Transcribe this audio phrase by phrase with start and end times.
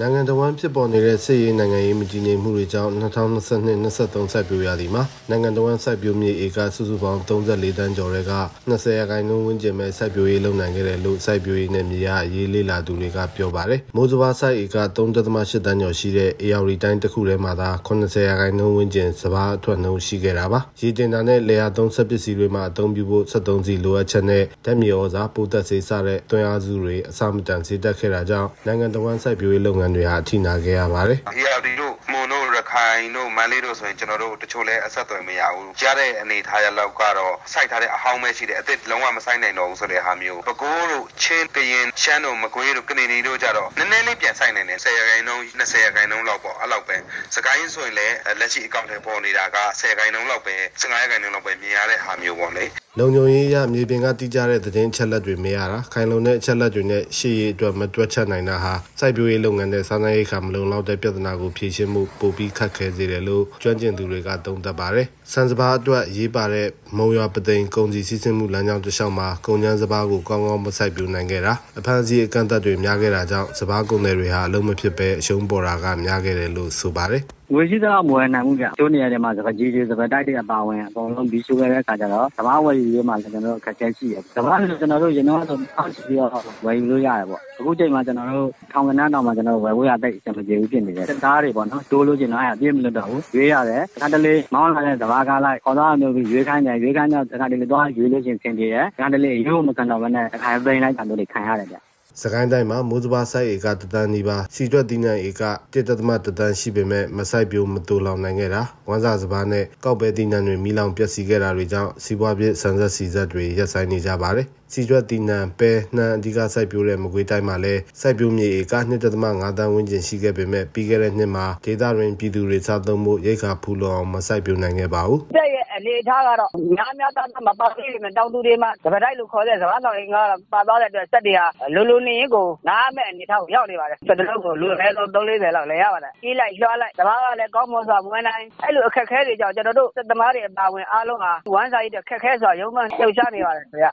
[0.00, 8.32] နိုင်ငံတော်ဝန်ဖြစ်ပေါ်နေတဲ့စစ်ရေးနိုင်ငံရေးမတည်ငြိမ်မှုတွေကြောင့်2022-23စိုက်ပျိုးရာသီမှာနိုင်ငံတော်ဝန်စိုက်ပျိုးမြေဧကစုစုပေါင်း34တန်းကျော်တွေက
[8.70, 14.96] 20ရာခိုင်နှုန်းဝန်းကျင်ပဲစိုက်ပျိုးရေးလုပ်နိုင်ခဲ့တယ်လို့စိုက်ပျိုးရေးနဲ့မြေယာအရေးလေ့လာသူတွေကပြောပါတယ်။မိုးစဘာစိုက်ဧက3.8
[15.66, 31.18] တန်းကျော်ရှိတဲ့အေရီတိုင်းတစ်ခုထဲမှာသာ80ရာခိုင်နှုန်းဝန်းကျင်စဘာအထွက်နှုန်းရှိခဲ့တာပါ။ရေတင်တာနဲ့လေယာသုံးဆက်ပစ္စည်းတွေမှာအသုံးပြုဖို့73စီလိုအပ်ချက်နဲ့ဓာတ်မြေဩဇာပိုးသက်စေးစတဲ့တွန်းအားစုတွေအစမတန်စေတက်ခဲ့တာကြောင့်နိုင်ငံတော်ဝန်စိုက်ပျိုးရေးလုပ်ငန်းတွေဟာအထိနာခဲ့ရပါတယ်။
[31.52, 46.96] ARD တို့မွန်တို့ရခိုင်တို့မန္တလေးတို့ဆိုရင်ကျွန်တော်တို့တချို့လဲအဆက်အသွယ်မရဘူးကြားတဲ့အနေထားရလောက်ကတော့စိုက်ထားတဲ့အဟောင်းပဲရှိတယ်အစ်စ်လုံးဝမစိုက်နိုင်တော့ဘူးဆိုတဲ့ဟာမျိုးပဲခူးတို့ချင်းကရင်ရှမ်းတို့မကွေးတို့ကနေနီတို့ကြတော့နည်းနည်းလေးပြန်စိုက်နိုင်တယ်10ရာခိုင်နှုန်း20ရာခိုင်နှုန်းလောက်ပေါ့အဲ့လောက်ပဲ
[47.34, 52.64] စကိုင်းဆိုရင်လည်းလက်ရှိအကောင့်ထဲပေါ်နေတာက10ရာခိုင်နှုန်းလောက်ပဲ15ရာခိုင်နှုန်းလောက်ပဲမြင်ရတဲ့ဟာမျိုးပေါ့လေ
[52.98, 86.30] လုံခြုံရေးရမြေပြင်ကတိကျတဲ့သတင်းချက်လက်တွေမရတာခိုင်လုံတဲ့အချက်လက်တွေနဲ့ရှေ့ရေးအတွက်မတွက်ချက်နိုင်တာဟာစိုက်ပျိုးရေးလုပ်ငန်းနဲ့စားနပ်ရိက္ခာမလုံလောက်တဲ့ပြဿနာကိုဖြေရှင်းမှုပိုပြီးခက်ခဲစေတယ်လို့ကျွမ်းကျင်သူတွေကသုံးသပ်ပါတယ်။စံစဘာအတွက်ရေးပါတဲ့မုံရွာပသိမ်ကုန်စည်စည်းစိမ်မှုလမ်းကြောင်းတစ်လျှောက်မှာကုန်ကျန်းစဘာကိုကောင်းကောင်းမစိုက်ပျိုးနိုင်ခဲ့တာအဖန်စီအကန့်အသတ်တွေများခဲ့တာကြောင့်စဘာကုန်တွေဟာအလုံးမဖြစ်ပဲအရှုံးပေါ်တာကများခဲ့တယ်လို့ဆိုပါတယ်။ ငွေရှိတော့မဝယ်နိုင်ဘူးဗျကျိုးနေရတဲ့မှာစပါးကြီးကြီးစပါးတိုက်တဲ့အပါဝင်အကုန်လုံးပြီးရှိုးခဲ့တဲ့အခါကျတော့စပါးဝယ်ယူရေးမှာလည်းကျွန်တော်တို့အခက်အခဲရှိတယ်စပါးဆိုကျွန်တော်တို့ရင်တော့ဆိုအောက်ပြီးတော့
[86.64, 101.78] ဝယ်ယူလို့ရတယ်ပေါ့အခုချိန်မှာကျွန်တော်တို့ထောင်ကနန်းတောင်မှာကျွန်တော်တို့ဝယ်ဖို့ရတဲ့စံမပြေဘူးဖြစ်နေတယ်သားတွေပေါ့နော်တိုးလို့ကျင်တော့အဲ့အပြည့်မလွတ်တော့ဘူးရွေးရတယ်တစ်ခါတလေမောင်းလာတဲ့စပါးကားလိုက်ခေါ်သွားမျိုးပြီးရွေးခိုင်းတယ်ရွေးခိုင်းတော့တစ်ခါတလေတော့ရွေးလို့ကျင်ဆင်ပြေတယ်တစ်ခါတလေရိုးမကန်တော့ဘဲနဲ့တစ်ခါပိန်လိုက်တာမျိုးတွေခံရတယ်ဗျ
[102.20, 130.16] စကိုင်းတိုင်းမှာမိုးစဘာစိုက်ဧကတသန်းနီးပါးစီတွက်တီးနှံဧက1.3တန်းရှိပေမဲ့မစိုက်ပြိုးမတူလောင်နိုင်ခဲ့တာဝမ်းစာစဘာနဲ့ကောက်ပဲတီးနှံတွေမိလောင်ပျက်စီးခဲ့တာတွေကြောင့်စီးပွားဖြစ်ဆန်ဆက်စီဆက်တွေရပ်ဆိုင်းနေကြပါတယ် စီကျွတ်တီနံပဲနှံအဓိကစိုက်ပျိုးတဲ့မကွေးတိုင်းမှာလည်းစိုက်ပျိုးမြေဧက2.5တန်းဝန်းကျင်ရှိခဲ့ပေမဲ့ပြီးခဲ့တဲ့နှစ်မှာဒေသတွင်ပြည်သူတွေစားသုံးမှုရိတ်ခါဖူလုံအောင်မစိုက်ပျိုးနိုင်ခဲ့ပါဘူးတဲ့ရဲ့အနေအထားကတော့များများသားသားမပါသေးဘူးတောင်သူတွေမှာစပတိုက်လို့ခေါ်တဲ့စပန်းတော်ရင်က
[130.52, 131.40] ပါသွားတဲ့အတွက်စက်တွေက
[131.74, 143.88] လိုလိုနေရင်ကိုနားမဲ့အနေထားကိုရောက်နေပါတယ်စက်တလုံးကိုလူလဲတော့340လောက်လဲရပါတယ်ကြီးလိုက်လွှားလိုက်စပားကလည်းကောင်းမွန်စွာမွေးနိုင်အဲ့လိုအခက်ခဲတွေကြောင့်ကျွန်တော်တို့စက်သမားတွေအပါဝင်အားလုံးဟာဝမ်းစာရည်တဲ့ခက်ခဲစွာရုံးမှန်လှုပ်ရှားနေပါတယ်ခင်ဗျ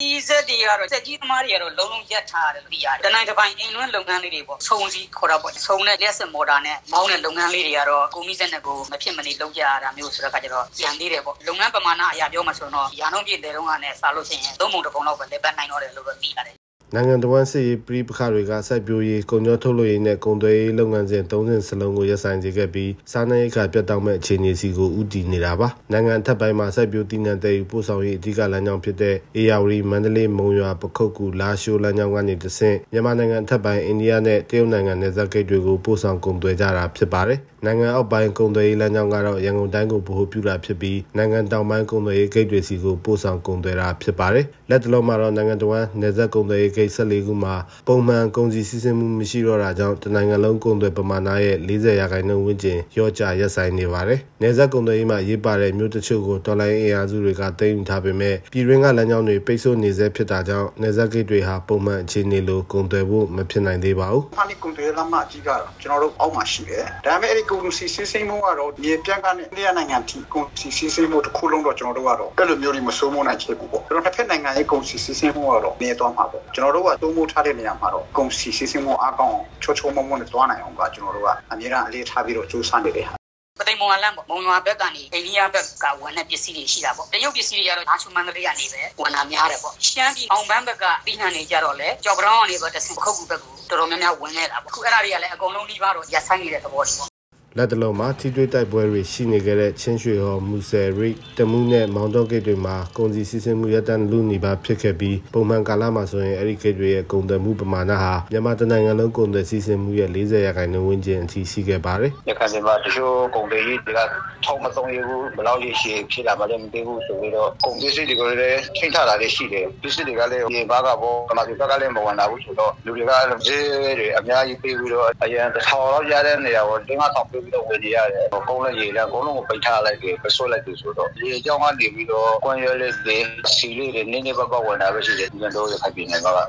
[0.00, 16.59] ဒီစက်တွေကတော့စက်ကြီးသမားတွေကတော့လုံးလုံးရက်ထားတယ်လို့သိရတယ်။တနိုင်တစ်ပိုင်းအိမ်လွန်းလုပ်ငန်းလေးတွေပေါ့။ဆုံစီခေါ်တော့ပေါ့။ဆုံနဲ့လက်စမော်တာနဲ့မောင်းတဲ့လုပ်ငန်းလေးတွေကတော့ကိုမီးစက်နဲ့ကိုမဖြစ်မနေလုပ်ကြရတာမျိုးဆိုတော့ခါကျတော့ကြံသေးတယ်ပေါ့။လုပ်ငန်းပမာဏအရာပြောမှဆိုတော့ရာနှုန်းပြည့်တဲ့တုန်းကနဲ့စားလို့ရှိရင်သုံးပုံတစ်ပုံလောက်ပဲလက်ပတ်နိုင်တော့တယ်လို့တော့သိရတယ်
[16.94, 47.54] နိုင်ငံတော်ဝန်စစ်ရေးပြည်ပခါတွေကစိုက်ပျိုးရေးကုန်ကျော်ထုတ်လုပ်ရေးနဲ့ကုန်သွယ်ရေးလုပ်ငန်းစဉ်သုံးစဉ်စလုံးကိုရပ်ဆိုင်စေခဲ့ပြီးစားနပ်ရိက္ခာပြတ်တောက်မဲ့အခြေအနေစီကိုဥတည်နေတာပါနိုင်ငံထပ်ပိုင်းမှာစိုက်ပျိုးတည်နှံတဲ့ပို့ဆောင်ရေးအဓိကလမ်းကြောင်းဖြစ်တဲ့အေယာဝတီမန္တလေးမုံရွာပခုတ်ကူလာရှိုးလမ်းကြောင်းကနေတဆင့်မြန်မာနိုင်ငံထပ်ပိုင်းအိန္ဒိယနဲ့တရုတ်နိုင်ငံနယ်စပ်ဂိတ်တွေကိုပို့ဆောင်ကုန်သွယ်ကြတာဖြစ်ပါတယ်နိုင်ငံအောက်ပိုင်းကုန်သွယ်ရေးလမ်းကြောင်းကတော့ရန်ကုန်တိုင်းကိုဗဟိုပြုတာဖြစ်ပြီးနိုင်ငံတောင်ပိုင်းကုန်သွယ်ရေးဂိတ်တွေစီကိုပို့ဆောင်ကုန်သွယ်တာဖြစ်ပါတယ် လက်တလုံးမှာတော့နိုင်ငံတော်ဝန်နယ်စပ်ကုန်သွယ်ရေးဂိတ်14ခုမှာ
[47.88, 83.14] ပုံမှန်ကုန်စည်စီးဆင်းမှုမရှိတော့တာကြောင့်တနိုင်ငံလုံးကုန်သွယ်ပမာဏရဲ့40ရာခိုင်နှုန်းဝန်းကျင်ရော့ကျရပ်ဆိုင်နေပါတယ်နယ်စပ်ကုန်သွယ်ရေးမှာရေးပါတဲ့မြို့တချို့ကိုတော်လိုင်းအင်အားစုတွေကသိမ်းယူထားပေမဲ့ပြည်တွင်းကလမ်းကြောင်းတွေပိတ်ဆို့နေဆဲဖြစ်တာကြောင့်နယ်စပ်ဂိတ်တွေဟာပုံမှန်အခြေအနေလိုကုန်သွယ်ဖို့မဖြစ်နိုင်သေးပါဘူးဖာနီကွန်တယ်လမ်းမအကြီးကတော့ကျွန်တော်တို့အောက်မှာရှိတယ်ဒါပေမဲ့အဲ့ဒီကုန်စီစီစိမ့်မှုကတော့မြေပြန့်ကနေအိန္ဒိယနိုင်ငံထိကုန်စီစီစိမ့်မှုတစ်ခုလုံးတော့ကျွန်တော်တို့ကတော့အဲ့လိုမျိုးတွေမစိုးမိုးနိုင်ချေဘူးပေါ့ကျွန်တော်တစ်ဖက်နိုင်ငံရဲ့ကုန်စီစီစိမ့်မှုကတော့နေသွားမှာပေါ့ကျွန်တော်တို့ကသုံးဖို့ထားတဲ့နေရာမှာတော့ကုန်စီစီစိမ့်မှုအားကောင်းအောင်ချိုးချိုးမုံမုံနဲ့သွားနိုင်အောင်ကကျွန်တော်တို့ကအများအားအလေးထားပြီးတော့စူးစမ်းနေတဲ့ဟာ။
[83.60, 97.09] ပသိမ်မုံလမ်းပေါ့။မုံရွာဘက်ကနေအိန္ဒိယဘက်ကဝန်တဲ့ပစ္စည်းတွေရှိတာပေါ့။တရုတ်ပစ္စည်းတွေကတော့နာချူမန္တလေးကနေပဲဝန်တာများတယ်ပေါ့။ရှမ်းပြည်အောင်ဘန်းဘက်ကပြည်နှံနေကြတော့လေကြော်ပရောင်းကနေပဲတစ်ဆင့်ခုတ်ကူဘက်ကိုတော်တော်များများဝင်နေတာပေါ့။အခုအဲ့ဒါတွေကလည်းအကုန်လုံးနှီးပါတော့ရပ်ဆိုင်နေတဲ့သဘောတွေပေါ့
[97.58, 114.00] လက်တလုံးမှာထိတွေ့တိုက်ပွဲတွေရှိနေကြတဲ့ချင်းရွှေဟော်မူဆယ်ရိတ်တမူးနဲ့မောင်တော့ဂိတ်တွေမှာကုန်စည်စီးဆင်းမှုရပ်တန့်လူနေပါဖြစ်ခဲ့ပြီးပုံမှန်ကာလမှာဆိုရင်အဲ့ဒီဂိတ်တွေရဲ့ကုန်သွယ်မှုပမာဏဟာမြန်မာတနိုင်ငံလုံးကုန်သွယ်စီးဆင်းမှုရဲ့40ရာခိုင်နှုန်းဝန်းကျင်အထိရှိခဲ့ပါတယ်ရခိုင်ပြည်မှာတချို့ကုန်တွေကြီးတွေက
[114.44, 123.66] ထောက်မသုံးရဘူးဘယ်လောက်ရရှိဖြစ်လာမှလည်းမသိဘူးဆိုပြီးတော့ကုန်ပစ္စည်းတွေကိုလည်းထိထတာလည်းရှိတယ်ပစ္စည်းတွေကလည်းဒီဘာကဘောကမာစီဘက်ကလည်းမဝင်လာဘူးဆိုတော့လူတွေကလည်းဈေး
[123.98, 133.16] တွေအများကြီးပေးပြီးတော့အရင်တစ်ထောင်လောက်ရတဲ့နေရာကိုတင်းငါဆောင်ပေးပြီးတော့ဝယ်နေရတယ်ကုန်းလည်းရေလည်းအကုန်လုံးကိုပိတ်ထားလိုက်တယ်ပဆွတ်လိုက်တယ်ဆိုတော့ဒီအကြောင်းကနေပြီးတော့ကွန်ရက်လေးတွေ
[133.56, 136.46] စီလေးတွေနည်းနည်းပါးပါးဝင်လာပဲရှိတယ်ဒီကတော့ရခိုင်ပြည်နယ်မှာ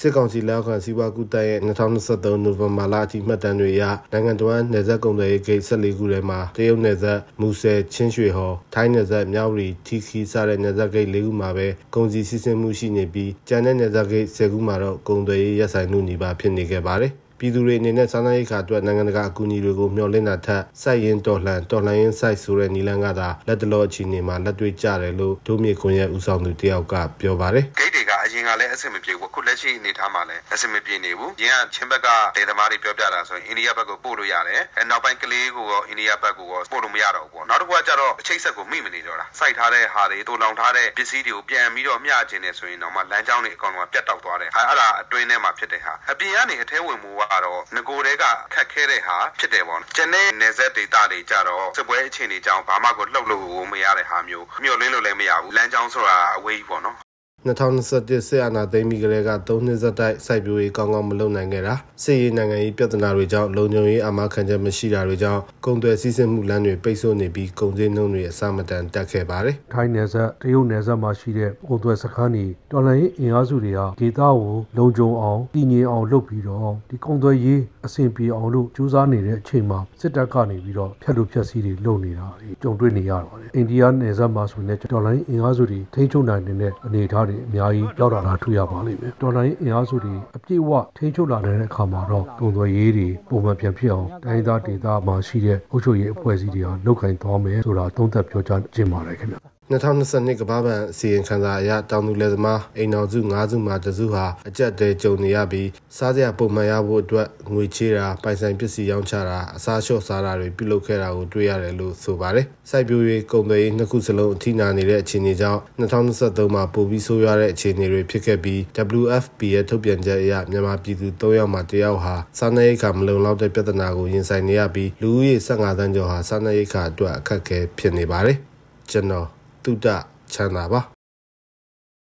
[0.00, 48.24] စစ်ကောင်စီလက်အောက်ခံစီးပွားကူတက်ရဲ့2023နိုဝင်ဘာလအထိမှတ်တမ်းတွေအရနိုင်ငံတော်နယ်စပ်ကုန်သွယ်ရေးဂိတ်14ခုထဲမှာတရုတ်နယ်စပ်မူဆယ်ချင်းရွှေဟော်ထိုင်းနယ်စပ်မြောက်ရီထီခီစတဲ့နယ်စပ်ဂိတ်၄ခုမှာပဲကုန်စည်စီးဆင်းမှုရှိနေပြီးကျန်တဲ့နယ်စပ်ဂိတ်10ခုမှာတော့ကုန်သွယ်ရေးရပ်ဆိုင်မှုနေပါဖြစ်နေခဲ့ပါတယ်။ ပြည်သူတွေအနေနဲ့စားနပ်ရိက္ခာအတွက်နိုင်ငံတကာအကူအညီတွေကိုမျှော်လင့်တာထက်စိုက်ရင်တော်လှန်တော်လှန်ရင်စိုက်ဆိုတဲ့နီလန်းကသာလက်တလောအခြေအနေမှာလက်တွေ့ကျတယ်လို့ဒုမြေခွန်ရဲ့ဦးဆောင်သူတယောက်ကပြောပါတယ်ဂိတ်တွေက အရင်ကလည်းအဆင်မပြေဘူးအခုလက်ရှိအနေထားမှာလည်းအဆင်မပြေနေဘူး။ရင်းကချင်းဘက်ကဒေသမားတွေပြောပြတာဆိုရင်အိန္ဒိယဘက်ကိုပို့လို့ရတယ်။အဲနောက်ပိုင်းကလေးကိုရောအိန္ဒိယဘက်ကိုရောပို့လို့မရတော့ဘူးပေါ့။နောက်တစ်ခုကကျတော့အချိတ်ဆက်ကိုမိမနေတော့တာ။စိုက်ထားတဲ့ဟာတွေတူလောင်ထားတဲ့ပစ္စည်းတွေကိုပြန်ပြီးတော့မျှခြင်းနေဆိုရင်တော့မှလမ်းကြောင်းတွေအကောင်လုံးကပြတ်တောက်သွားတယ်။အဲအဲ့ဒါအတွင်းထဲမှာဖြစ်တဲ့ဟာအပြင်ကနေအထဲဝင်မှုကတော့ငကိုတွေက
[48.54, 57.05] ခက်ခဲတဲ့ဟာဖြစ်တယ်ပေါ့။ကျန်တဲ့နေဆက်ဒေတာတွေကြတော့စစ်ပွဲအခြေအနေကြောင့်ဘာမှကိုလှုပ်လို့မရတဲ့ဟာမျိုးမျှော်လင့်လို့လည်းမရဘူး။လမ်းကြောင်းဆိုတာအဝေးကြီးပေါ့နော်
[57.46, 74.34] 2021စစ်အာဏာသိမ်းပြီးကလေးက3နှစ်ဆက်တိုက်စိုက်ပျိုးရေးကောင်းကောင်းမလုပ်နိုင်ခဲ့တာစစ်ရေးနိုင်ငံရေးပြဿနာတွေကြောင့်လုံခြုံရေးအမခံချက်မရှိတာတွေကြောင့်ကုန်သွယ်စည်းစိမ်မှုလမ်းတွေပိတ်ဆို့နေပြီးကုန်စည်နှုန်းတွေအဆမတန်တက်ခဲ့ပါတယ်ထိုင်းနယ်စပ်တရုတ်နယ်စပ်မှာရှိတဲ့ပုံသွဲစခန်းတွေတော်လှန်ရေးအင်အားစုတွေဟာဒေသကို
[74.76, 118.60] လုံခြုံအောင်တည်ငြိမ်အောင်လုပ်ပြီးတော့ဒီကုန်သွယ်ရေး အဆင်ပြေအောင်လို့ကြိုးစားနေတဲ့အချိန်မှာစစ်တပ်ကနေပြီးတော့ဖျက်လို့ဖျက်ဆီးတွေလုပ်နေတာတွေကြုံတွေ့နေရပါတယ်အိန္ဒိယနယ်စပ်မှာဆိုရင်တော်လှန်ရေးအင်အားစုတွေထိန်းချုပ်နိုင်တဲ့အနေအထားတွေအများကြီးရောက်လာတာတွေ့ရပါလိမ့်မယ်တော်လှန်ရေးအင်အားစုတွေအပြည့်အဝထိန်းချုပ်လာတဲ့အခါမှာတော့ကုန်သွယ်ရေးတွေပုံမှန်ပြန်ဖြစ်အောင်တိုင်းဒေသဒေသမှာရှိတဲ့အုပ်ချုပ်ရေးအဖွဲ့အစည်းတွေဟာလုပ်ကင်သွားမယ်ဆိုတာသုံးသပ်ပြောကြားခြင်းပါတယ်ခင်ဗျ 2022ကမ္ဘာ့ဘဏ်အစီရင်ခံစာအရတောင်သူလယ်သမားအိမ်တော်စု9စုမှာတစုဟာအကြက်တဲကြုံနေရပြီးစားစရာပုံမှန်ရဖို့အတွက်ငွေချေးတာပိုင်ဆိုင်ပစ္စည်းရောင်းချတာအစားလျှော့စားတာတွေပြုလုပ်ခဲ့တာကိုတွေ့ရတယ်လို့ဆိုပါတယ်။စိုက်ပျိုးရေးကုန်သွယ်ရေးနှစ်ခုစလုံးအထိနာနေတဲ့အခြေအနေကြောင့်2023မှာပိုပြီးဆိုးရွားတဲ့အခြေအနေတွေဖြစ်ခဲ့ပြီး
[119.00, 128.38] WFP ရဲ့ထုတ်ပြန်ချက်အရမြန်မာပြည်သူ3ယောက်မှာ1ယောက်ဟာစားနပ်ရိက္ခာမလုံလောက်တဲ့ပြဿနာကိုရင်ဆိုင်နေရပြီးလူဦးရေ15သန်းကျော်ဟာစားနပ်ရိက္ခာအတွက်အခက်အခဲဖြစ်နေပါတယ်။
[128.92, 129.35] ကျွန်တော်
[129.66, 129.88] တုဒ္ဒ
[130.34, 130.80] ချမ်းသာပါ